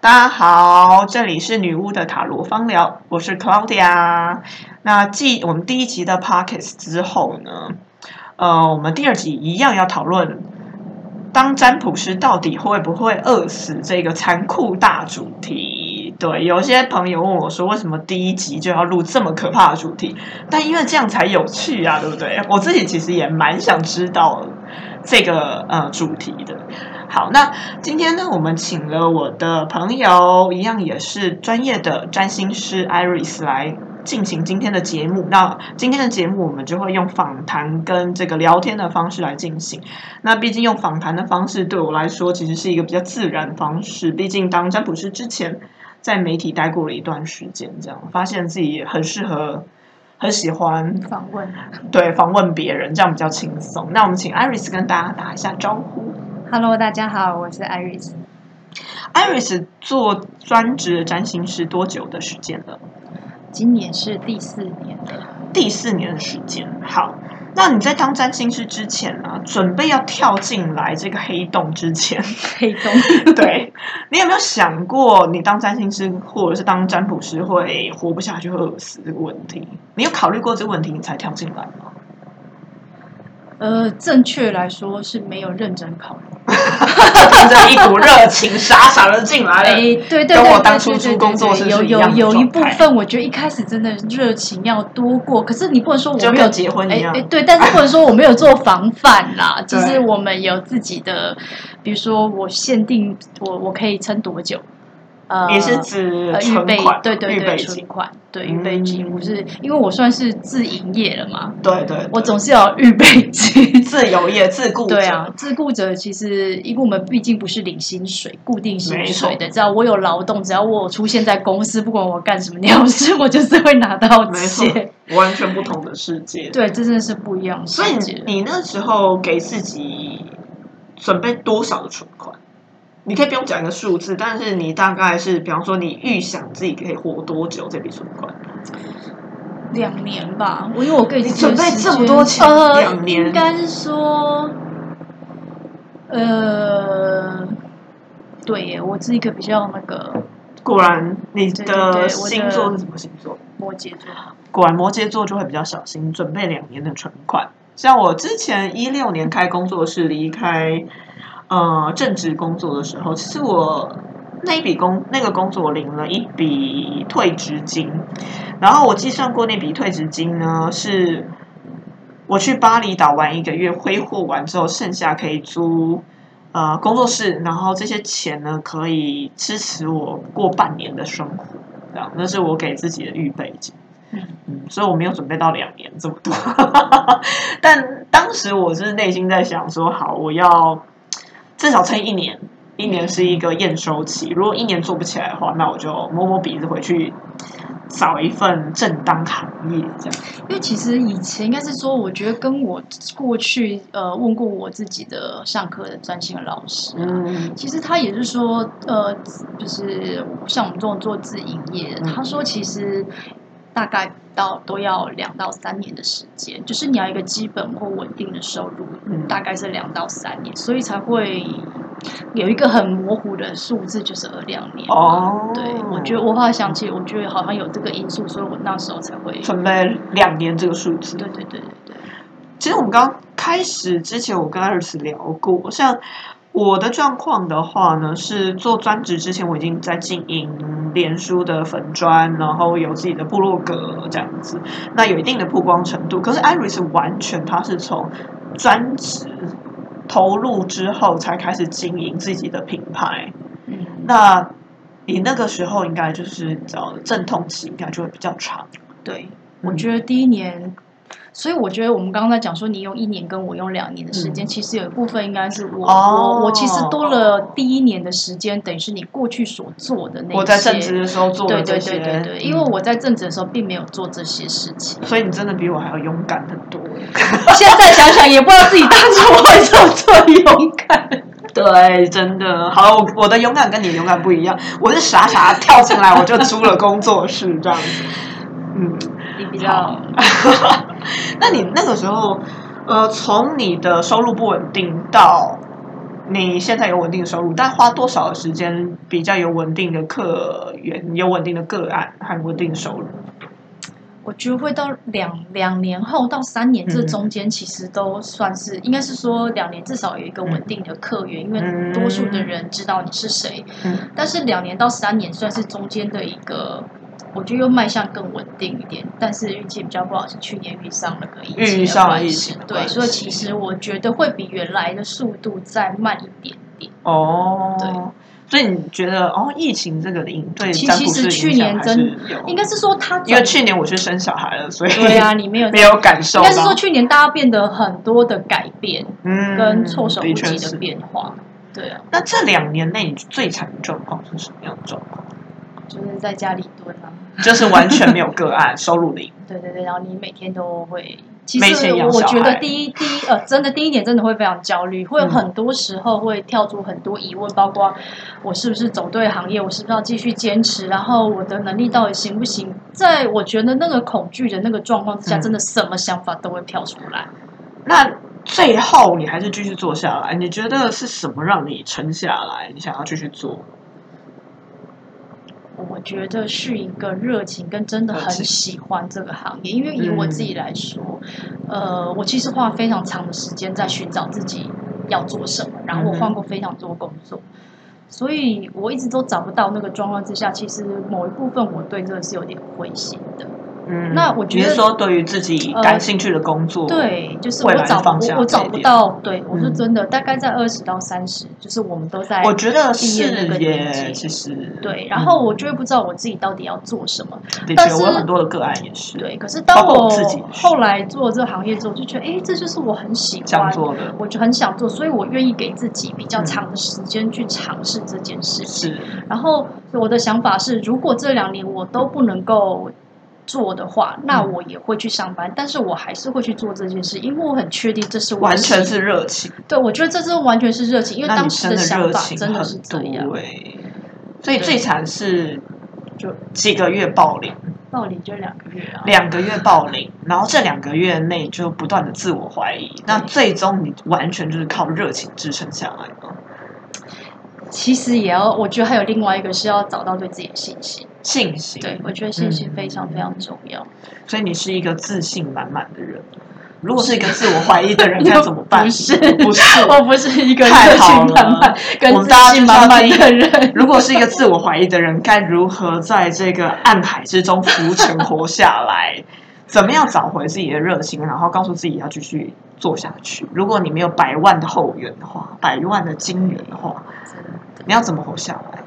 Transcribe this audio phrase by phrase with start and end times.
[0.00, 4.40] 大家好，这里是女巫的塔罗芳疗，我是 Claudia。
[4.82, 7.68] 那继我们第一集的 Pockets 之后呢，
[8.34, 10.42] 呃，我们第二集一样要讨论
[11.32, 16.14] 当占卜师到底会不会饿死这个残酷大主题。
[16.18, 20.16] 对，有些朋友问我说，为什么第一集就要录这么可怕的主题？
[20.50, 22.40] 但因为这样才有趣啊，对不对？
[22.50, 24.42] 我自己其实也蛮想知道
[25.04, 26.56] 这个呃主题的。
[27.08, 35.26] 好，那今天呢，我们请了我的朋友，一样也是专业的占星师 Iris 来进行今天的节目。
[35.30, 39.80] 那今天的节目，我们就会用访谈跟这个聊天的方式来进行。
[40.22, 44.10] 那毕竟用访谈的方式对我来说，其实是一个比较自然的方式。
[44.10, 45.60] 毕竟当占卜师之前，
[46.00, 49.64] 在媒体待过了一段时间，这样发现自己也很适合，
[50.18, 51.48] 很喜欢访问，
[51.92, 53.88] 对访问别人，这样比较轻松。
[53.92, 56.15] 那我们请 Iris 跟大家打一下招呼。
[56.48, 58.12] Hello，大家好，我是 Iris。
[59.12, 62.78] Iris 做专职的占星师多久的时间了？
[63.50, 65.26] 今年是第四年了。
[65.52, 66.70] 第四年的时间。
[66.82, 67.16] 好，
[67.56, 72.22] 那你在当占星师之前呢、准备要跳进来这个黑洞之前，
[72.58, 72.92] 黑洞。
[73.34, 73.72] 对
[74.10, 79.66] 你有没有想过，你当占星师或者是当占卜师会活不下去、会饿死这个问题？
[79.96, 81.92] 你有考虑过这个问题，你才跳进来吗？
[83.58, 86.35] 呃，正确来说是没有认真考虑。
[87.32, 89.76] 凭着一股热情，傻傻的进来哎，了。
[89.80, 101.36] 对对对跟我对当初出对对工作有有有一部分，我觉得一开始真的热情要多过，可是你不能说我没有结婚一样哎哎，对，但是不能说我没有做防范啦， 就是我们有自己的，
[101.82, 104.60] 比如说我限定我我可以撑多久。
[105.28, 113.82] 呃，也是指呃预备对对对，预备金，存款，对预备金，嗯我是因为我算是自营业了嘛，对对对我总是要有预备金。
[113.82, 126.50] 自由业自雇，对啊，自雇者其实因为我们毕竟不是领薪水、固定薪水的，只要我有劳动，只要我出现在公司，不管我干什么鸟事，我就是会拿到钱。，完全不同的世界。
[126.50, 128.22] 对，这真的是不一样的所以世界。
[128.26, 130.24] 你那时候给自己
[130.96, 132.36] 准备多少的存款？
[133.08, 138.34] 你可以不用讲一个数字，但是你大概是，比方说你预想自己可以活多久这笔存款？
[139.72, 144.50] 两年吧，我因为我给你自己的准备这么多钱呃，两年应该是说，
[146.08, 147.46] 呃，
[148.44, 150.22] 对耶，我是一个比较那个
[150.64, 153.38] 果然，你的星座是什么星座？
[153.56, 154.08] 摩羯座，
[154.50, 157.50] 果然摩羯座就会比较小心，准备两年的存款。
[157.76, 160.84] 像我之前一六年开工作室，离开
[161.48, 163.96] 呃正职工作的时候，其实我
[164.42, 167.90] 那一笔工那个工作我领了一笔退职金，
[168.60, 171.28] 然后我计算过那笔退职金呢是。
[172.28, 176.02] 我去巴厘岛玩一个月，挥霍完之后，剩下可以租
[176.50, 181.44] 呃工作室，然后这些钱呢可以支持我过半年的生活，
[181.92, 183.72] 这样那是我给自己的预备金。
[184.10, 186.34] 嗯嗯，所以我没有准备到两年这么多，
[187.62, 190.82] 但当时我是内心在想说，好，我要
[191.56, 192.38] 至少撑一年，
[192.76, 194.28] 一年是一个验收期。
[194.30, 197.14] 如果一年做不起来的话，那我就摸摸鼻子回去
[197.88, 200.20] 找一份正当行业，这样。
[200.48, 202.82] 因为其实以前应该是说，我觉得跟我
[203.16, 209.14] 过去呃问过我自己的上课的专心的老师啊，嗯，其实他也是说，呃，
[209.58, 213.06] 就是像我们这种做自营业他说其实
[213.72, 221.42] 大概到都要两到三年的时间，就是你要一个基本或稳定的收入，嗯大概是两到三年，所以才会
[222.34, 224.86] 有一个很模糊的数字，就是二两年。
[224.88, 229.40] 哦对，我觉得我后来想起，我觉得好像有这个因素，所以我那时候才会。
[229.40, 231.16] 准备两年这个数字。
[231.16, 231.96] 对对对对对，
[232.58, 235.98] 其实我们刚开始之前，我跟艾尔斯聊过，像
[236.56, 240.50] 我的状况的话呢，是做专职之前，我已经在经营
[240.94, 244.58] 脸书的粉砖，然后有自己的部落格这样子，
[244.96, 246.18] 那有一定的曝光程度。
[246.22, 248.10] 可是 Iris 完全他是从
[248.54, 249.28] 专职
[250.08, 253.34] 投入之后才开始经营自己的品牌。
[253.66, 254.48] 嗯，那
[255.04, 258.66] 你那个时候应该就是叫阵痛期，应该就会比较长。
[259.04, 259.28] 对，
[259.60, 260.74] 嗯我觉得第一年，
[261.32, 270.36] 所以我觉得我们刚刚在讲说，你用一年跟我用两年的时间，嗯其实有一部分应该是我、哦我我其实多了第一年的时间，等于是你过去所做的那些。
[270.38, 275.02] 我在正职的时候做对对了这些，对对对，嗯因为我在正职的时候并没有做这些事情。
[275.04, 276.80] 所以你真的比我还要勇敢很多。
[277.54, 281.22] 现在想想也不知道自己当初为什么这么勇敢。
[281.52, 282.70] 对，真的。
[282.70, 288.04] 好，我我的勇敢跟你的勇敢不一样，我是傻傻跳进来，我就租了工作室这样子。
[289.56, 289.96] 嗯，你比较
[291.40, 292.38] 那你那个时候，
[292.86, 295.58] 呃，从你的收入不稳定到
[296.28, 303.06] 你现在有稳定的收入，但花多少的时间比较有稳定的客源、有稳定的个案和稳定的收入？
[304.24, 313.64] 我觉得会到两两年后到三年这嗯中间，其实都算是、应该是说两年至少有一个稳定的客源，因为嗯多数的人知道你是谁。
[313.84, 316.82] 嗯但是两年到三年算是中间的一个，
[317.36, 319.06] 我觉得又迈向更稳定一点。
[319.18, 326.90] 但是运气比较不好，是去年遇上了个疫情的关疫系对，所以其实我觉得会比原来的速度再慢一点点。
[327.02, 327.90] 哦，对。
[328.48, 332.16] 所以你觉得哦，疫情这个影对其占卜师其实去年真，
[332.46, 336.38] 应该是说他因为去年我去生小孩了，所以对啊，你没有没有感受。
[336.38, 339.04] 应该是说去年大家变得很多的改变。
[339.24, 341.34] 嗯，跟措手不及的变化。
[341.74, 345.26] 对啊，那这两年内你最惨的状况是什么样的状况？
[345.88, 347.10] 就是在家里蹲啊。
[347.42, 349.30] 就是完全没有个案， 收入零。
[349.46, 357.94] 对对对，然后你每天都会，其实我觉得第一第一呃，真的第一点真的会非常焦虑，会有嗯很多时候会跳出很多疑问，包括
[358.42, 362.74] 我是不是走对行业，我是不是要继续坚持，然后我的能力到底行不行？
[362.92, 367.28] 在我觉得那个恐惧的那个状况之下，嗯真的什么想法都会跳出来。
[367.84, 368.10] 那
[368.44, 372.72] 最后你还是继续做下来，你觉得是什么让你撑下来？
[372.74, 373.60] 你想要继续做？
[375.76, 381.20] 我觉得是一个热情跟真的很喜欢这个行业，因为以我自己来说，
[381.66, 384.74] 呃，我其实花非常长的时间在寻找自己
[385.08, 387.42] 要做什么，然后我换过非常多工作，
[388.08, 393.52] 所以我一直都找不到那个状况之下，其实某一部分我对这个是有点灰心的。
[393.88, 407.38] 嗯，那我觉得说对于自己感兴趣的工作，对，就是我找我我找不到，对我说嗯真的，大概在二十到三十，就是我们都在我觉得毕业是那个年耶，纪其实对，然后我就会不知道我自己到底要做什么。
[407.76, 410.10] 但是我有很多的个案也是对，可是当我
[410.50, 418.90] 后来做这个行业之后，就觉得，哎，这就是我很喜欢，想做的，我就很想做，所以我愿意给自己比较嗯长的时间去尝试这件事情。
[418.90, 422.90] 是然后我的想法是，如果这两年我都不能够
[423.46, 424.52] 做的话，那嗯。
[424.52, 433.24] 我也会去上班，但是我还是会去做这件事，因为我很确定这是我完全是热情，对，我觉得这是完全是热情，因为当时的热想法情真的是这样。
[433.24, 433.42] 多哎，
[434.42, 435.60] 所以最惨是
[436.16, 437.54] 就几个月暴领。
[437.90, 446.35] 道理就两个月啊，两个月暴领，然后这两个月内就不断的自我怀疑，那最终你完全就是靠热情支撑下来的。
[447.70, 451.06] 其实也要，我觉得还有另外一个是要找到对自己的信心。
[451.22, 453.86] 信心，对，我觉得信心嗯非常非常重要。
[454.26, 456.20] 所以你是一个自信满满的人。
[456.82, 458.84] 如果是一个自我怀疑的人，该怎么办？
[458.84, 459.80] 不 是不是。
[459.88, 463.72] 我不是一个自信满满了、跟自信满满的人。
[463.74, 469.24] 如果是一个自我怀疑的人，该如何在这个暗海之中浮沉活下来？
[469.66, 473.46] 怎么样找回自己的热情，然后告诉自己要继续做下去？
[473.52, 477.02] 如果你没有百万的后援的话，百万的金援的话，
[477.84, 478.82] 你要怎么活下来？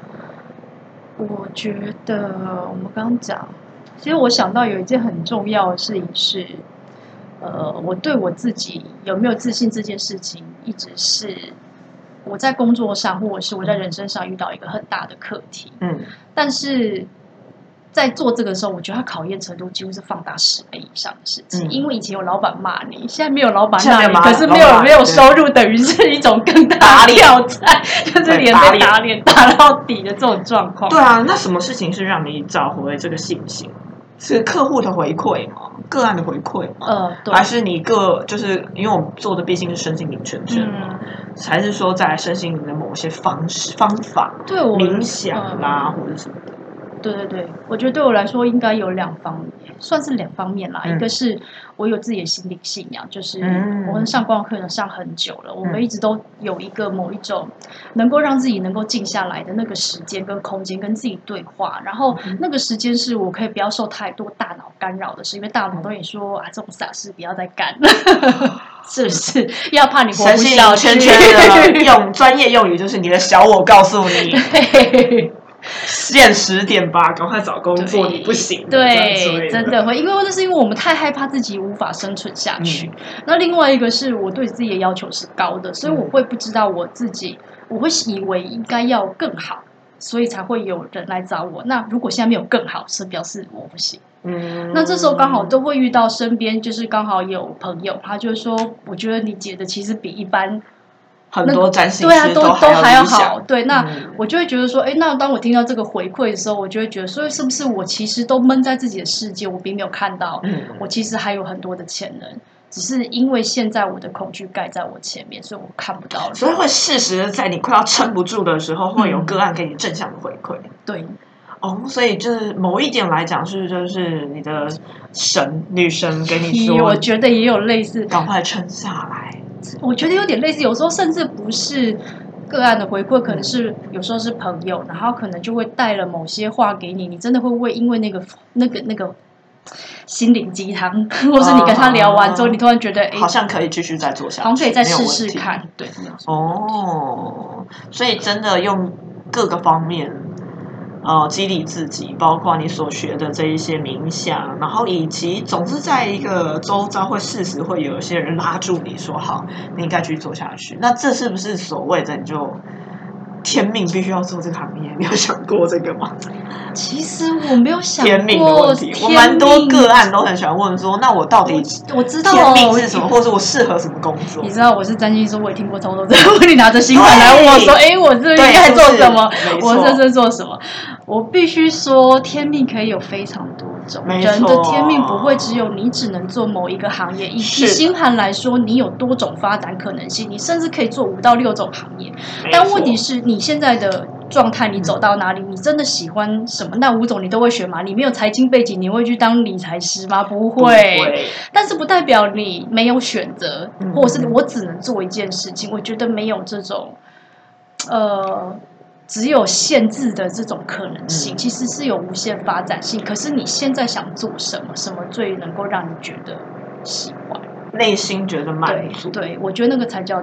[1.18, 3.46] 我觉得我们刚刚讲，
[3.98, 6.46] 其实我想到有一件很重要的事情是，
[7.40, 11.36] 呃，我对我自己有没有自信这件事情，一直是
[12.24, 15.70] 我在工作上或者是我在人生上遇到一个很大的课题。
[15.80, 16.00] 嗯，
[16.34, 17.06] 但是
[17.92, 21.66] 在做这个时候，我觉得它考验程度几乎是放大十倍以上的事情。
[21.66, 30.88] 嗯因为以前有老板骂你，现在没有老板骂你，可是没有没有收入，等于是一种更大的挑战，就是对连被打脸打到底的这种状况。
[30.90, 33.70] 对啊，那什么事情是让你找回这个信心？
[34.18, 35.70] 是客户的回馈吗？
[35.88, 36.86] 个案的回馈吗？
[36.86, 46.52] 呃，对，还是你个就是因为我们做的毕竟是身心灵圈圈嘛，嗯，还是说在身心灵的某些方式方法，对我冥想嗯啦、或者什么的？
[47.02, 49.44] 对对对，我觉得对我来说应该有两方，
[49.78, 50.82] 算是两方面啦。
[50.84, 51.38] 嗯一个是
[51.76, 57.48] 我有自己的心理信仰，就是嗯我们上光课程上很久了，我们嗯一直都有一个某一种
[57.94, 61.80] 能够让自己能够静下来的那个时间跟空间，跟自己对话。
[61.84, 67.88] 然后嗯那个时间是我可以不要受太多大脑干扰的，是因为大脑都跟你说啊，这种傻事不要再干了，
[68.86, 69.48] 是不是？
[69.72, 70.90] 要怕你活不下去。
[70.90, 75.32] 圈圈的用专业用语就是你的小我告诉你， 对
[75.86, 78.66] 现实点吧，赶快找工作，你不行。
[78.70, 82.86] 对，真的会，因为那是因为我们太害怕自己无法生存下去。
[82.88, 82.92] 嗯
[83.26, 89.62] 那另外一个是我对自己的要求是高的，所以我嗯会不知道我自己，我会以为应该要更好，
[89.98, 91.62] 所以才会有人来找我。
[91.64, 94.00] 那如果现在没有更好，是表示我不行。
[94.22, 100.60] 嗯，那这时候刚好都会遇到身边就是刚好有朋友，他就说，我觉得你解的其实比一般
[101.30, 103.40] 很多占星对啊，都都还还要好。
[103.40, 112.28] 对，那嗯我就会觉得说，哎，那当我听到这个回馈的时候，我就会觉得，所以是不是我其实都闷在自己的世界，我并没有看到，嗯，我其实还有很多的潜能。
[112.70, 116.34] 只是因为现在我的恐惧盖在我前面，所以我看不到了。
[116.34, 120.56] 所以会适时的在你快要撑不住的时候，会有嗯个案给你正向的回馈。
[120.86, 121.04] 对，
[121.58, 124.68] 哦，所以就是某一点来讲，是就是你的
[125.12, 129.36] 神女神给你说我，觉得也有类似，赶快撑下来。
[129.80, 131.98] 我觉得有点类似，有时候甚至不是
[132.48, 138.22] 个案的回馈，可能是有时候是朋友，然后可能就会带了某些话给你，你真的会为因为那个
[138.54, 139.14] 那个那个
[140.06, 140.90] 心灵鸡汤，
[141.30, 145.88] 或是你跟他聊完之后，哦你突然觉得哎，好像可以继续再做下去，好像可以再试试看，对，
[146.26, 148.92] 哦，所以真的用
[149.30, 150.10] 各个方面，
[151.02, 159.40] 呃，激励自己，包括你所学的这一些冥想，然后以及总是在一个周遭会适时会有一些人拉住你说好，
[159.76, 160.76] 你应该去做下去。
[160.80, 162.36] 那这是不是所谓的你就
[163.42, 164.90] 天命必须要做这个行业？
[164.98, 166.12] 你有想过这个吗？
[166.72, 171.60] 其实我没有想天命的过问题，我蛮多个案都很喜欢问说，那我到底
[171.94, 174.48] 我知道天命是什么，或者我适合什么工作你？
[174.48, 179.30] 知道我是占星说，我也听过超多这个问题，拿着星盘来问我说：“哎，我这应对该做什么
[179.62, 180.58] 我这是做什么？”
[181.06, 187.28] 我必须说，天命可以有非常多种，人的天命不会只有你只能做某一个行业。
[187.28, 192.10] 以星盘来说，你有多种发展可能性，你甚至可以做五到六种行业。
[192.50, 196.76] 但问题是，你现在的状态，你走到哪里，你真的喜欢什么？
[196.76, 197.82] 那五种你都会学吗？
[197.82, 200.22] 你没有财经背景，你会去当理财师吗？
[200.22, 200.72] 不不会。
[200.72, 205.70] 会，但是不代表你没有选择，嗯或者是我只能做一件事情。
[205.72, 206.94] 我觉得没有这种，
[207.88, 208.54] 呃，
[209.10, 213.04] 只有限制的这种可能性，嗯其实是有无限发展性。
[213.04, 216.38] 可是你现在想做什么，什么最能够让你觉得
[216.84, 217.40] 喜欢？
[217.72, 219.10] 内心觉得满足。
[219.10, 220.22] 对，我觉得那个才叫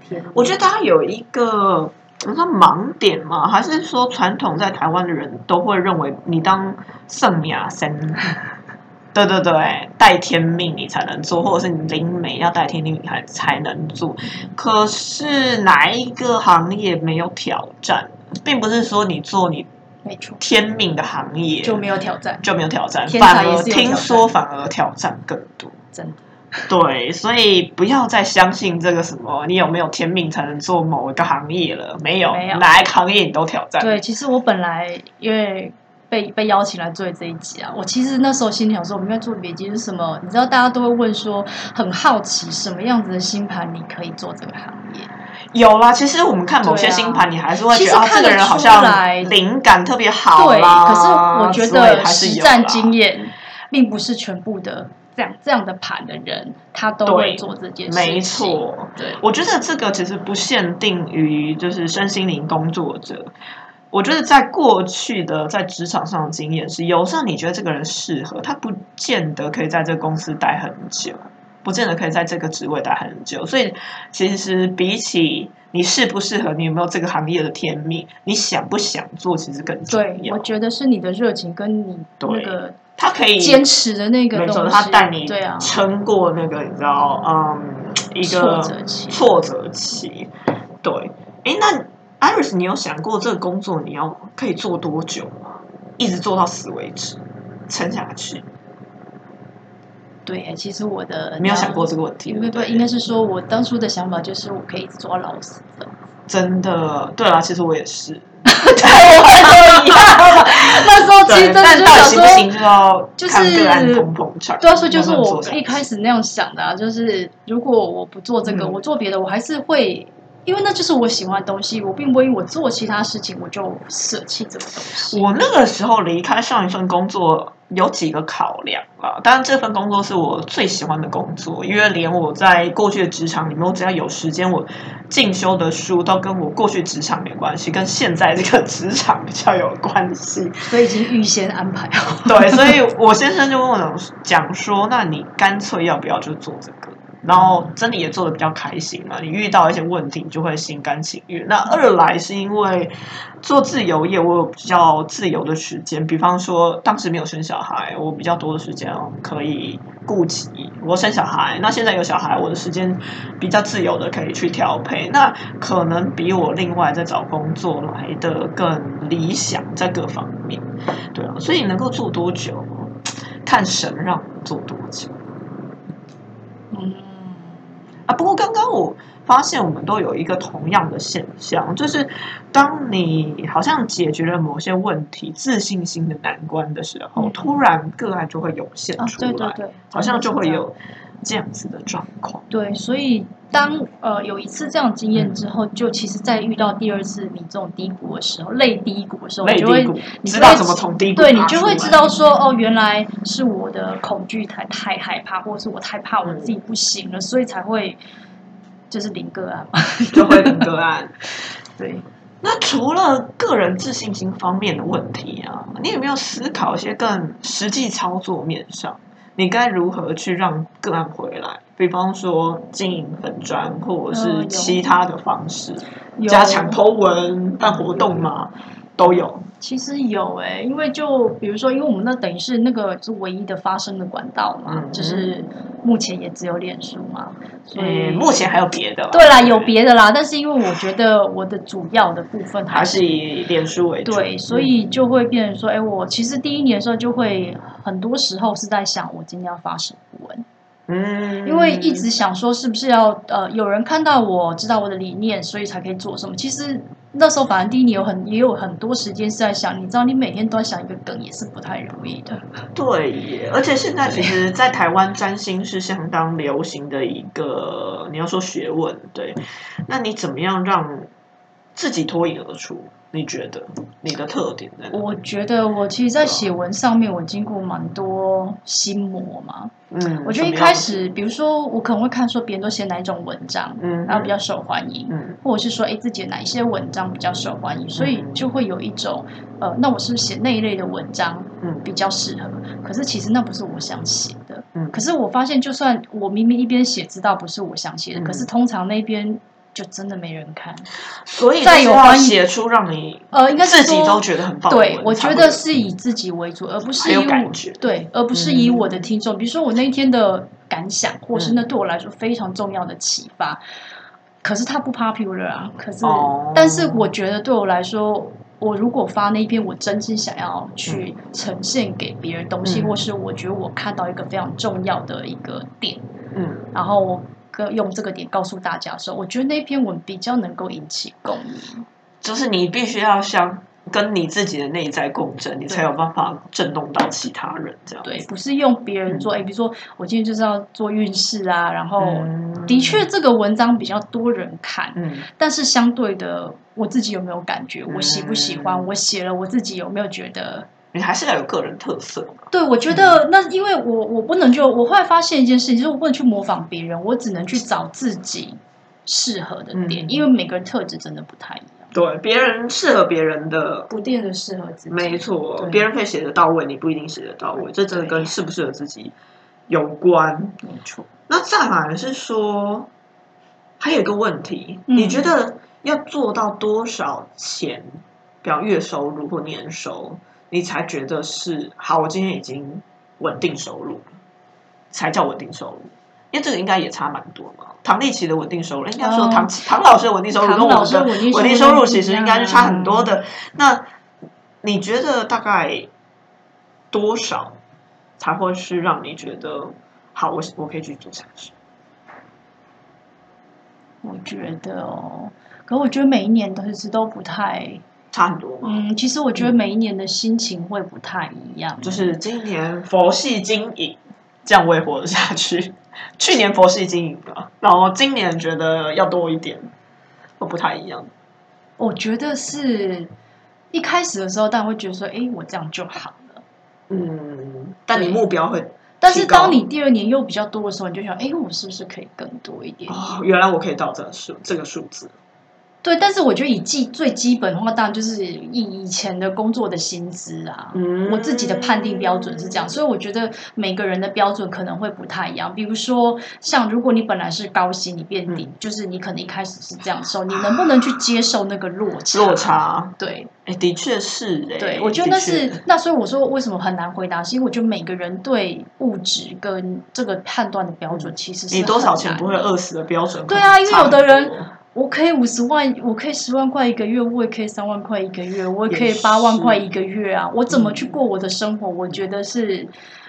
[0.00, 0.24] 天。
[0.34, 1.90] 我觉得他有一个。
[2.26, 3.46] 我说盲点嘛？
[3.46, 6.74] 还是说传统在台湾的人都会认为你当
[7.06, 8.12] 圣雅森，
[9.14, 14.16] 对对对，带天命你才能做，或者是你灵媒要带天命你才才能做。
[14.56, 18.10] 可是哪一个行业没有挑战？
[18.44, 19.66] 并不是说你做你
[20.04, 25.70] 没错，天命的行业就没有挑战，就没有挑战，天才反而听也是有挑战说反而挑战更多。
[25.92, 26.12] 真的。
[26.66, 31.98] 对，所以不要再相信这个什么，你有没有天命才能做某一个行业了？
[32.02, 33.82] 没有，没有哪一个行业你都挑战。
[33.82, 35.70] 对，其实我本来因为
[36.08, 40.18] 被被邀请来做这一集啊，我其实那时候心里想说，我们应该做的别集是什么？
[40.22, 41.44] 你知道大家都会问说，
[41.74, 45.00] 很好奇什么样子的星盘你可以做这个行业？
[45.52, 53.26] 有啦，其实我们看某些星盘，你还是会其觉得啊，这个人好像来灵感特别好对，啦可是我觉得实战经验
[53.70, 58.14] 并不是全部的这样这样的盘的人，他都会做这件事情。
[58.14, 58.88] 没错。
[58.96, 63.24] 对，我觉得这个其实不限定于就是身心灵工作者。
[63.90, 71.14] 我觉得在过去的在职场上的经验是，有时候你觉得这个人适合，他不见得可以在这个公司待很久，
[71.68, 73.44] 不见得可以在这个职位待很久。
[73.44, 73.74] 所以
[74.10, 80.42] 其实比起你适不适合，你有没有这个行业的天命，你想不想做，其实更重对，要我。
[80.42, 90.28] 觉得是你的热情跟你那个他可以坚持的那个东西，他带你对啊，撑过那个你知道，嗯，一个挫折期挫折期。
[90.80, 91.10] 对，
[91.44, 91.84] 哎，那
[92.26, 95.60] Iris，你有想过这个工作你要可以做多久吗？
[95.98, 97.18] 一直做到死为止，
[97.68, 98.42] 撑下去？
[100.28, 105.86] 对，其实我的没有想过这个问题，对应该是说，我当初的想法就是我可以一直做到老死的。
[106.26, 107.10] 真的。
[107.16, 108.20] 对啦，其实我也是。
[108.44, 109.48] 对，我还都
[109.84, 109.96] 一样。
[110.86, 113.36] 那时候其实，真的想说，行行，就是。
[114.60, 120.06] 对啊，所以就是我一开始那样想的啊，就是如果我不做这个，嗯我做别的，我还是会，
[120.48, 125.20] 因为那就是我喜欢的东西，我并不会因为我做其他事情我就舍弃这个东西。
[125.20, 134.64] 我那个时候离开上一份工作有几个考量啦，当然这份工作是我最喜欢的工作，因为连我在过去的职场里面，我只要有时间，我
[135.10, 140.50] 进修的书都跟我过去职场没关系，跟现在这个职场比较有关系。
[140.54, 142.16] 所以已经预先安排好。
[142.26, 146.88] 对，所以我先生就跟我讲说，那你干脆要不要就做这个？
[147.20, 151.46] 然后真的也做的比较开心嘛，你遇到一些问题，就会心甘情愿。
[151.48, 152.90] 那二来是因为
[153.42, 160.48] 做自由业，我有比较自由的时间，比方说当时没有生小孩，我比较多的时间哦可以顾及
[160.80, 161.58] 我生小孩。
[161.60, 162.96] 那现在有小孩，我的时间
[163.38, 170.62] 比较自由的可以去调配，那可能比我另外在找工作来的更理想，在各方面。
[171.12, 172.54] 对啊，所以能够做多久，
[173.44, 175.17] 看神让我做多久。
[178.08, 182.08] 嗯，啊，不过刚刚我发现我们都有一个同样的现象，就是
[182.50, 190.74] 当你好像解决了某些问题、自信心的难关的时候，嗯突然个案就会涌现啊，出来，对对对，好像就会有
[191.22, 192.42] 这样子的状况。
[192.48, 199.84] 对，所以当呃有一次这样经验之后，就其实，在遇到第二次你这种低谷的时候，类低谷的时候，你就会
[200.22, 207.96] 你知道怎么从低谷对你就会知道说，哦，原来是我的恐惧太太害怕，或者是我太怕我自己不行了，所以才会
[208.90, 209.80] 就是零个案嘛。
[210.12, 211.08] 就会很个案。
[211.78, 212.00] 对，
[212.42, 218.98] 那除了个人自信心方面的问题啊，你有没有思考一些更实际操作面上，
[219.38, 221.60] 你该如何去让个案回来？
[221.76, 225.76] 比方说经营粉砖，或者是其他的方式，
[226.18, 228.50] 有加强 Po 文、办活动嘛，
[228.98, 229.40] 都有。
[229.58, 235.44] 其实有诶、因为就比如说，因为我们那等于是那个是唯一的发声的管道嘛，嗯就是
[235.82, 237.32] 目前也只有脸书嘛，
[237.64, 244.12] 所以、嗯，目前还有别的啦对啦，有别的啦，但是因为我觉得我的主要的部分还是以脸书为主。
[244.12, 250.44] 对，所以就会变成说，哎，我其实第一年的时候就会很多时候是在想，我今天要发什么文，
[250.86, 256.36] 嗯，因为一直想说是不是要呃有人看到我知道我的理念，所以才可以做什么。
[256.36, 256.80] 其实
[257.12, 262.40] 那时候反正第一年有很也有很多时间是在想，你知道你每天都在想一个梗也是不太容易的。
[262.74, 269.34] 对耶，而且现在其实，在台湾占星是相当流行的一个，你要说学问，对。
[269.86, 271.06] 那你怎么样让
[271.74, 272.84] 自己脱颖而出？
[273.10, 273.62] 你觉得
[274.02, 274.98] 你的特点在哪？
[274.98, 279.70] 我觉得我其实，在写文上面，我经过蛮多心魔嘛。
[279.90, 289.24] 嗯，我觉得一开，始，比如说我可能会看说别人都写哪一种文章，嗯，然后比较受欢迎，嗯或者是说，哎，自己哪一些文章比较受欢迎，所以就会有一种，
[289.58, 292.50] 呃，那我是不是写那一类的文章嗯比较适合？
[292.84, 294.62] 可是其实那不是我想写的。
[294.74, 299.40] 嗯可是我发现，就算我明明一边写知道不是我想写的，嗯可是通常那边
[299.78, 300.74] 就真的没人看。
[301.24, 309.36] 所以再有欢迎写出让你呃，应该是自己都觉得很棒对，我觉得是以自己为主，而不是有以我感觉对，而不是以嗯我的听众。
[309.38, 313.56] 比如说我那一天的感想，或是嗯那对我来说非常重要的启发，
[314.42, 315.70] 可是它不 popular 啊。
[315.76, 326.00] 可是，哦但是我觉得对我来说，我如果发那一篇我真心想要去呈现给别人东西，嗯或是我觉得我看到一个非常重要的一个点，
[326.34, 327.20] 嗯然后
[327.70, 331.84] 用这个点告诉大家的时候，我觉得那篇文比较能够引起共鸣。
[332.20, 333.58] 就是你必须要相
[333.90, 338.10] 跟你自己的内在共振，你才有办法震动到其他人这样子。
[338.10, 350.66] 对，不是用别人做，哎、比如说我今天就是要做运势啊，然后嗯的确这个文章比较多人看，嗯但是相对的，我自己有没有感觉，我喜不喜欢，嗯我写了我自己有没有觉得？
[350.92, 352.44] 你还是要有个人特色嘛。
[352.50, 358.54] 对，我觉得那因为我我不能就我后来发现一件事情，就是我不能去模仿别人，我只能去找自己
[359.06, 364.94] 适合的点，嗯因为每个人特质真的不太一样，对，别人适合别人的，不见得适合自己。
[364.94, 369.12] 没错，对别人可以写得到位，你不一定写得到位，这真的跟适不适合自己
[369.66, 370.52] 有关。
[370.62, 371.04] 没错。
[371.28, 372.88] 那再来是说，
[373.78, 377.84] 还有一个问题，嗯你觉得要做到多少钱，
[378.42, 380.18] 比方月收入或年收，
[380.50, 381.98] 你才觉得是好？
[381.98, 382.82] 我今天已经
[383.18, 384.00] 稳定收入，
[384.90, 385.82] 才叫稳定收入。
[386.30, 387.66] 因为这个应该也差蛮多嘛。
[387.82, 390.96] 唐立奇的稳定收入，应该说哦唐唐老师的稳定收入跟我们的师
[391.32, 393.24] 稳定收入其实应该是差很多的。
[393.52, 393.86] 那
[394.60, 395.86] 你觉得大概
[396.90, 397.52] 多少
[398.18, 399.70] 才会是让你觉得
[400.12, 400.30] 好？
[400.30, 401.52] 我我可以去做下去。
[404.02, 405.30] 我觉得哦，
[405.64, 407.80] 可我觉得每一年都是都不太，
[408.10, 408.68] 差很多吗？
[408.70, 413.96] 嗯，其实我觉得每一年的心情会不太一样，就是今年佛系经营，
[414.44, 415.74] 这样我也活得下去。
[416.16, 419.58] 去年佛系经营了，然后今年觉得要多一点，
[420.38, 421.04] 都不太一样。
[421.76, 423.08] 我觉得是
[423.72, 426.42] 一开始的时候，大家会觉得说，哎，我这样就好了。
[426.88, 428.64] 嗯，但你目标会
[429.00, 432.92] 但是当你第二年又比较多的时候，你就想，哎，我是不是可以更多一点点？
[432.92, 435.10] 哦，原来我可以到这个数这个数字。
[435.88, 445.54] 对，但是我觉得以基最基本的话，当然就是以以前的工作的薪资啊，嗯我自己的判定标准是这样，所以我觉得每个人的标准可能会不太一样。
[445.54, 452.18] 比如说，像如果你本来是高薪，你变低，嗯就是你可能一开始是这样收，你能不能去接受那个落差？
[452.18, 454.58] 落差，对哎，的确是哎。
[454.58, 463.26] 对，我觉得那是那，所以我说为什么很难回答，是因为我觉得每个人对物质跟这个判断的标准其实是你多少钱不会饿死的标准。
[463.26, 464.30] 对啊因为有的人
[464.78, 470.30] 我可以五十万，我可以十万块一个月，我也可以三万块一个月，我也可以八万块一个月啊！
[470.32, 471.68] 我怎么嗯去过我的生活？
[471.68, 472.68] 我觉得是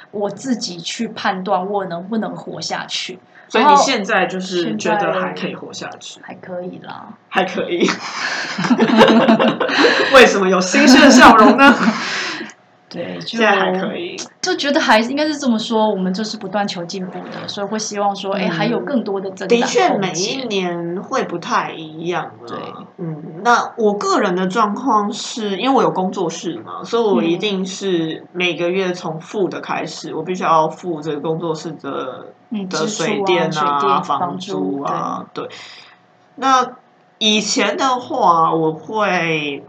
[0.10, 7.10] 我自己去判断我能不能活下去，所以你现在就是现觉得在还可以活下去，还可以啦。
[7.28, 7.88] 还可以。
[10.16, 11.76] 为什么有新鲜的笑容呢？
[12.90, 14.18] 对，就现在还可以。
[14.42, 22.48] 就觉得还应该是这么说，我们就是不断求进步的，所以会希望说，哎、嗯还有更多的增长的确，每一年会不太一样了。
[22.48, 22.58] 对，
[22.98, 35.48] 嗯，那我个人的状况是因为我有工作室嘛，所以我一嗯定是每个月从负的开始，我必须要付这个工作室的嗯的水电水电房租啊，对。
[36.36, 36.72] 那
[37.18, 39.64] 以前的话，我会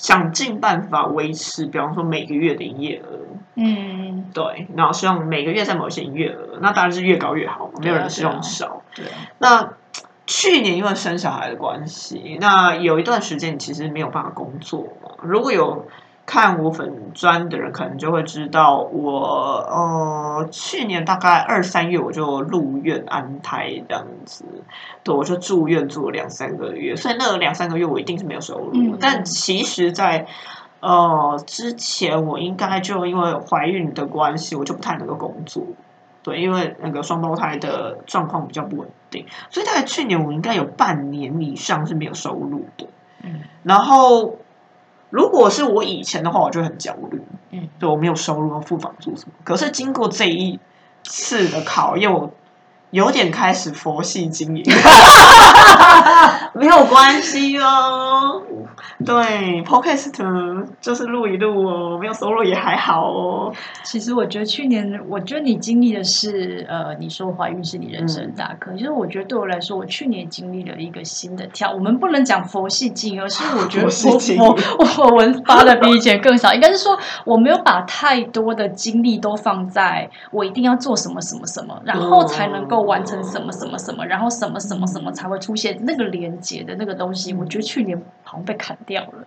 [0.00, 3.18] 想尽办法维持，比方说每个月的营业额。
[3.54, 8.82] 嗯，对，然后希望每个月在某一些营业额，那当然是越高越好，没有人希对啊望少。
[8.94, 9.74] 对啊，那
[10.26, 15.10] 去年因为生小孩的关系，那有一段时间你其实没有办法工作嘛。
[15.22, 15.86] 如果有
[16.26, 24.44] 看我粉专的人，可能就会知道我呃去年大概二三月我就入院安胎这样子，
[25.02, 28.70] 对，我就住院住了两三个月，所以那两三个月我一定是没有收入。
[28.74, 30.26] 嗯但其实在，
[30.80, 35.64] 呃之前我应该就因为怀孕的关系，我就不太能够工作。
[36.22, 42.86] 对，因为那个双胞胎的状况比较不稳定，所以大概去年我应该有半年以上是没有收入的。
[43.24, 44.36] 嗯然后，
[45.10, 47.20] 如果是我以前的话，我就很焦虑，
[47.50, 49.32] 嗯，对我没有收入，要付房租什么。
[49.44, 50.58] 可是经过这一
[51.04, 52.30] 次的考验，我
[52.90, 54.64] 有点开始佛系经营，
[56.54, 58.42] 没有关系哦。
[59.04, 63.52] 对，Podcast 就是录一录哦，没有收入也还好哦。
[63.82, 68.72] 其实我觉得去年，我觉得你经历的是，呃，你说怀孕是你人生大课。
[68.76, 71.72] 其实我觉得对我来说，我去年经历了一个新的跳。
[71.72, 73.88] 我们不能讲佛系经营，而是我觉得
[74.38, 76.52] 我我我 我文发的比以前更少。
[76.52, 87.32] 应该是说，我没有把太多的精力都放在我一定要做什么什么什么，然后才能够完成什么什么什么，然后什么什么什么才会出现那个连接的那个东西。
[87.34, 89.26] 我觉得去年好像被砍掉了。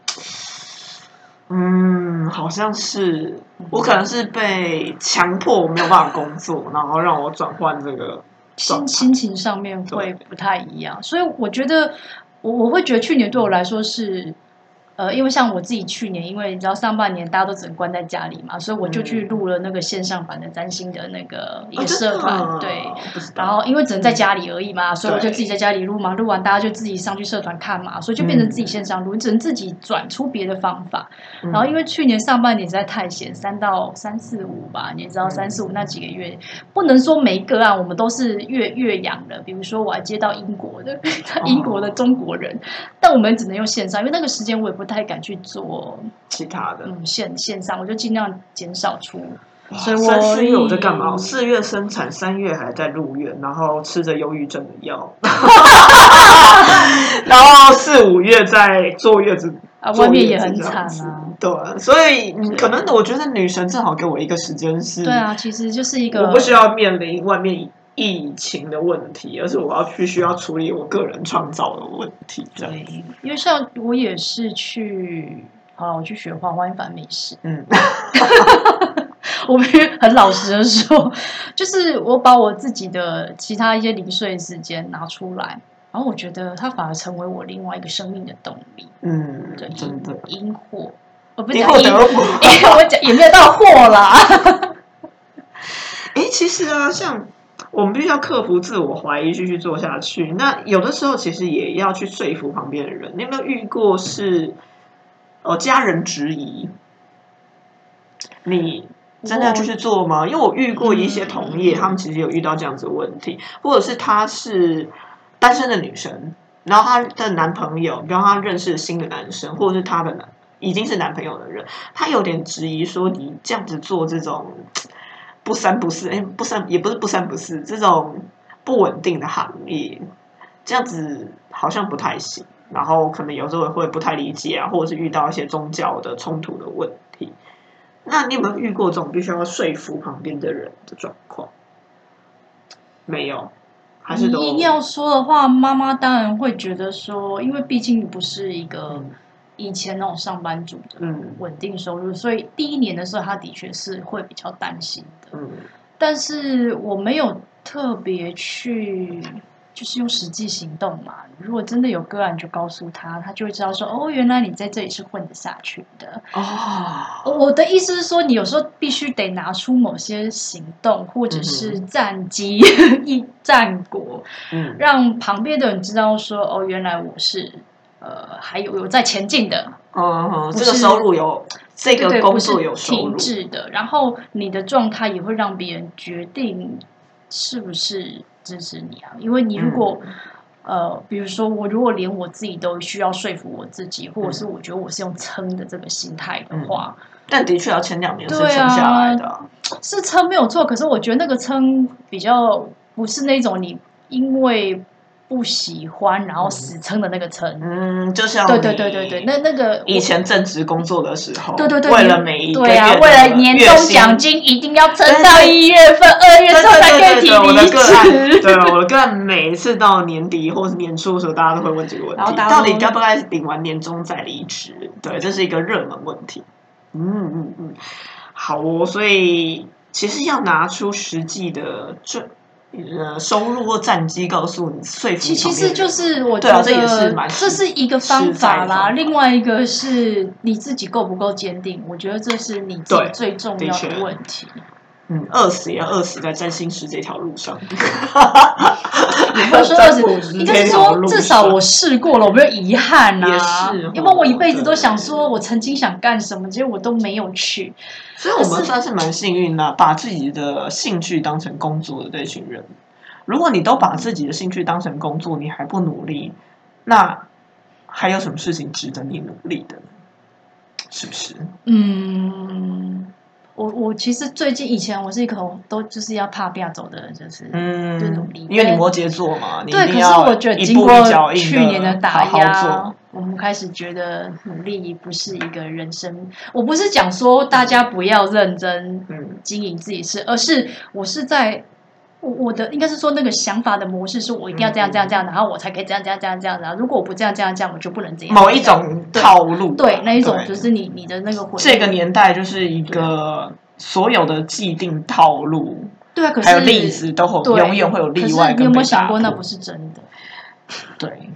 [1.49, 3.39] 嗯，好像是
[3.69, 8.23] 我可能是被强迫我没有办法工作，然后让我转换这个
[8.55, 11.93] 心心情上面会不太一样，所以我觉得
[12.41, 14.33] 我我会觉得去年对我来说是。
[14.95, 22.83] 呃，因为像我自己去年，因为你知道上半年大家都只能关在家里嘛，所以我就去录了那个线上版的占星的那个一个社团，哦对。
[23.35, 31.09] 然后因为只能在家里而已嘛，所以我就自己在家里录嘛，录完大家就自己上去社团看嘛，所以就变成自己线上录，你只能自己转出别的方法。
[31.43, 36.37] 嗯然后因为去年上半年实在太闲，三到三四五吧，你也知道嗯三四五那几个月，
[36.73, 40.99] 不能说每一个案我们都是越越洋的，比如说我还接到英国的
[41.45, 42.59] 英国的中国人，
[42.99, 46.85] 但我们只能用线上，因为那个时间我也不太敢去做其他的。
[46.85, 49.19] 嗯线线上，我就尽量减少出。
[49.71, 51.17] 所以我三四月我在干嘛？
[51.17, 55.11] 四月生产，三月还在入院，然后吃着忧郁症的药，
[57.25, 61.23] 然后四五月在坐月子，啊，外面也很惨啊。
[61.39, 72.47] 对，所以嗯可能我觉得女神正好给我一个时间是，对啊，其实就是一个我不需要面临外面疫情的问题，而是我要必须要处理我个人创造的问题。
[72.55, 72.85] 对，
[73.21, 77.37] 因为像我也是去，好了，我去学画画，因为反正没事。
[77.43, 77.65] 嗯，
[79.47, 81.11] 我必须很老实的说，
[81.55, 85.59] 就是我把我自己的其他一些零碎时间拿出来，
[85.91, 88.87] 然后我觉得它反而成为我另外一个生命的动力。
[89.01, 90.91] 嗯对，，真的，因祸，
[91.35, 91.99] 我不讲因，祸。
[92.77, 94.15] 我讲也没有到祸啦。
[96.15, 97.27] 诶，其实啊，像
[97.73, 100.31] 我们必须要克服自我怀疑，继续做下去。
[100.37, 103.13] 那有的时候其实也要去说服旁边的人。
[103.17, 104.53] 你有没有遇过是，
[105.41, 106.69] 呃，家人质疑
[108.43, 108.87] 你
[109.23, 110.27] 真的要继续做吗？
[110.27, 114.89] 因为我遇过一些同业，嗯他们其实有遇到这样子的问题，或者是她是
[115.39, 124.45] 单身的女生，然后她的男朋友，比方她认识新的男生，或者是她的男已经是男朋友的人，她有点质疑说你这样子做这种。
[125.43, 128.21] 不三不四，哎，不三也不是不三不四，这种
[128.63, 130.01] 不稳定的行业，
[130.63, 132.45] 这样子好像不太行。
[132.71, 137.31] 然后可能有时候会不太理解啊，或者是遇到一些宗教的冲突的问题。
[138.05, 141.49] 那你有没有遇过这种必须要说服旁边的人的状况？
[143.05, 143.51] 没有，
[144.01, 149.11] 还是都要说的话，妈妈当然会觉得说，因为毕竟不是一个嗯
[149.55, 155.37] 以前那种上班族的嗯稳定收入，所以第一年的时候，他的确是会比较担心的。
[155.37, 155.49] 嗯
[155.95, 159.21] 但是我没有特别去，
[159.73, 161.13] 就是用实际行动嘛。
[161.37, 166.21] 如果真的有个案，就告诉他，他就会知道说，哦，原来你在这里是混得下去的。
[166.33, 172.57] 哦，我的意思是说，你有时候必须得拿出某些行动，或者是战绩、
[173.05, 177.49] 一战果，嗯让旁边的人知道说，哦，原来我是
[178.03, 179.71] 呃还有有在前进的。
[179.95, 183.17] 嗯，不这个收入有这个工作有收停。
[183.17, 186.77] 滞的，然后你的状态也会让别人决定
[187.29, 189.13] 是不是支持你啊。
[189.19, 190.13] 因为你如果、嗯
[190.63, 196.95] 呃，比如说我如果连我自己都需要说服我自己，或者嗯是我觉得我是用撑的这个心态的话，
[197.29, 199.41] 但的确要前两年是撑下啊来的啊、
[199.81, 200.65] 是撑没有错。
[200.65, 204.81] 可是我觉得那个撑比较不是那种你因为
[205.27, 207.59] 不喜欢然后死撑的那个撑。
[207.61, 218.41] 嗯，就像对对你对对对，那那个以前正职工作的时候，对对对，为了每一个对啊，月为了年终奖金一定要撑到一月份、二月份才可以提离职。
[218.41, 224.91] 对我的个案，每一次到年底或是年初的时候，大家都会问这个问题：到底该不该领完年终再离职？
[225.01, 226.43] 对，这是一个热门问题。
[226.93, 227.73] 嗯嗯嗯，
[228.33, 232.25] 好哦，所以其实要拿出实际的赚
[232.99, 238.89] 呃收入或战绩，告诉你说服其实就是我对啊这也觉得是蛮这是一个方法啦，法。
[238.91, 244.47] 另外一个是你自己够不够坚定，我觉得这是你自己最重要的问题。
[245.13, 247.59] 嗯，饿死也要饿死在占星师这条路上。
[249.35, 257.73] 也不是说二十，应该是说至少我试过了，我没有遗憾呐、也是哦要不然我一辈子都想说我曾经想干什么，结果我都没有去。
[258.15, 262.63] 所以我们算是蛮幸运的，把自己的兴趣当成工作的这群人。
[263.25, 266.31] 如果你都把自己的兴趣当成工作，你还不努力，
[266.83, 267.27] 那
[267.87, 269.83] 还有什么事情值得你努力的呢？
[270.89, 271.35] 是不是？
[271.65, 273.07] 嗯，
[273.55, 275.35] 我我其实最近以前我是一个
[275.69, 280.89] 都就是要怕不要走的人，就是嗯就努力，因为你摩羯座嘛，你对，可是我觉得经过
[281.35, 286.27] 去年的打好好压，我们开始觉得努力不是一个人生。
[286.51, 291.63] 我不是讲说大家不要认真嗯经营自己事，而是我是在
[292.23, 298.33] 我我的应该是说那个想法的模式是我一定要这样这样这样，然后我才可以这样这样这样这样，然后如果我不这样这样这样，我就不能这样。
[298.33, 310.01] 某一种套路啊，对那一种就是你你的那个回这个年代就是一个所有的既定套路，对啊，可是还有例子都会永远会有例外你有没有想过那不是真的？
[310.97, 311.29] 对，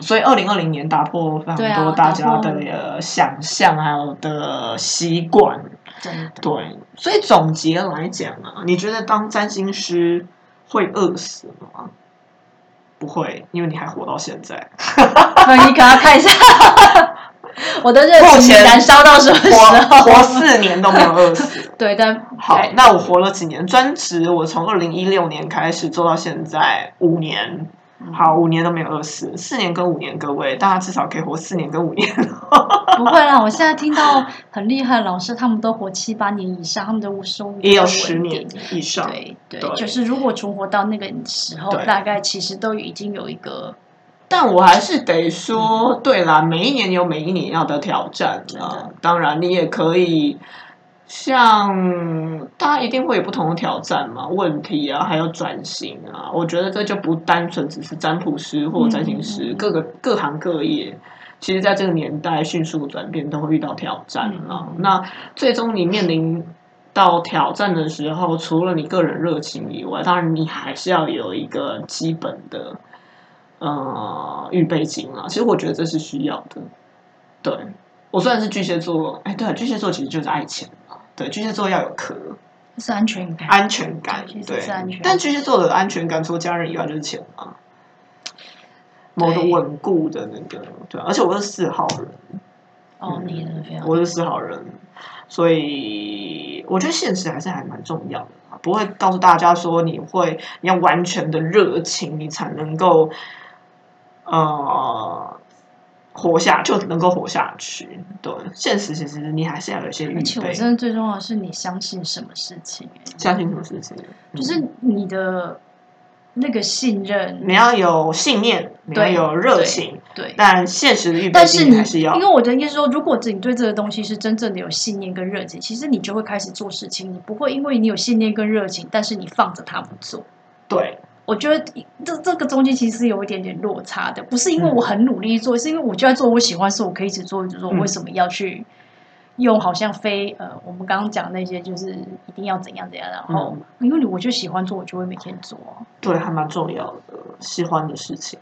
[0.00, 5.60] 所以二零二零年打破非对啊常多大家的想象，还有的习惯。
[6.00, 6.30] 真的。
[6.40, 10.26] 对，所以总结来讲啊，你觉得当占星师
[10.68, 11.90] 会饿死吗？
[12.98, 14.70] 不会，因为你还活到现在，
[15.46, 16.30] 那你给他看一下，
[17.84, 20.22] 我的热情目前燃烧到什么时候活？
[20.22, 21.70] 四年都没有饿死。
[21.76, 23.66] 对，但好，那我活了几年？
[23.66, 27.68] 专职我从二零一六年开始做到现在五年，嗯
[28.12, 32.08] 好，五年都没有饿死，四年跟五年，各位大家至少可以活四年跟五年。
[32.96, 33.40] 不会啦。
[33.40, 38.46] 我现在听到很厉害的老师，他们都活七八年以上，他们的收入也有十年。
[38.72, 39.06] 以上。
[39.06, 43.74] 对对对就是如果存活到那个时候，大概其实都已经有一个
[44.28, 48.88] 但我还是得说，对啦，每一年有每一年要的挑战啊。
[49.00, 50.38] 当然，你也可以
[51.06, 56.30] 像大家一定会有不同的挑战嘛，问题啊，还有转型啊。
[56.34, 60.98] 我觉得这就不单纯只是占卜师或占星师，各个各行各业。
[61.38, 64.68] 其实，在这个年代迅速转变，都会遇到挑战啊。
[64.78, 65.02] 那
[65.34, 66.42] 最终你面临
[66.94, 72.76] 到挑战的时候，除了你个人热情以外，当然你还是要有一个基本的
[73.58, 75.26] 呃预备金啊。
[75.28, 76.62] 其实我觉得这是需要的。
[77.42, 77.54] 对
[78.10, 80.85] 我虽然是巨蟹座，哎，对，啊巨蟹座其实就是爱钱嘛。
[81.16, 82.14] 对，巨蟹座要有壳，
[82.78, 83.48] 是安全感。
[83.48, 85.00] 安全感，对是安全。
[85.02, 87.56] 但巨蟹座的安全感，除了家人以外就是钱啊。
[89.18, 89.50] 某个对。
[89.50, 92.06] 稳固的那个，对，而且我是四号人，
[92.98, 94.62] 哦，你的非常我是四号人，
[95.26, 103.08] 所以我觉得现实还是还蛮重要的啊，不会告诉大家说你会你要完全的热情，你才能够
[104.24, 105.40] 呃
[106.16, 108.00] 活下就能够活下去。
[108.22, 110.54] 对，现实其实你还是要有一些预而且我备。
[110.54, 113.96] 真的最重要的是你相信什么事情、欸相信什么事情？
[114.34, 115.60] 就是你的
[116.34, 120.34] 那个信任，你要有信念，你要对有热情，对。
[120.36, 130.24] 但现实的预备但是你还是要因为我的意思是说，如果你对这个东西是真正的有信念跟热情，其实你就会开始做事情，你不会因为你有信念跟热情，但是你放着它不做。
[130.68, 131.62] 对我觉得
[132.04, 138.64] 这这个中间其实是有一点点落差的，不是因为嗯我很努力做，是因为我就在做我喜欢的事，我可以一直做一直做，为什么要去
[139.36, 141.92] 用好像非呃我们刚刚讲那些就是
[142.26, 145.58] 一定要怎样怎样，然后、嗯因为你我就喜欢做，我就会每天做。
[146.00, 148.38] 对，还蛮重要的，喜欢的事情。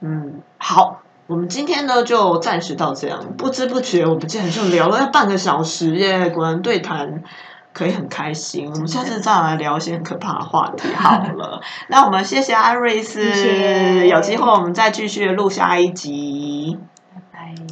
[0.00, 7.22] 嗯，好，我们今天呢就暂时到这样，不知不觉我们竟然就聊了半个小时耶，果然对谈。
[7.72, 11.60] 可以很开心，我们下次再来聊一些很可怕的话题好了。
[11.88, 16.78] 那我们谢谢艾瑞斯，有机会我们再继续录下一集。
[17.14, 17.70] 拜拜。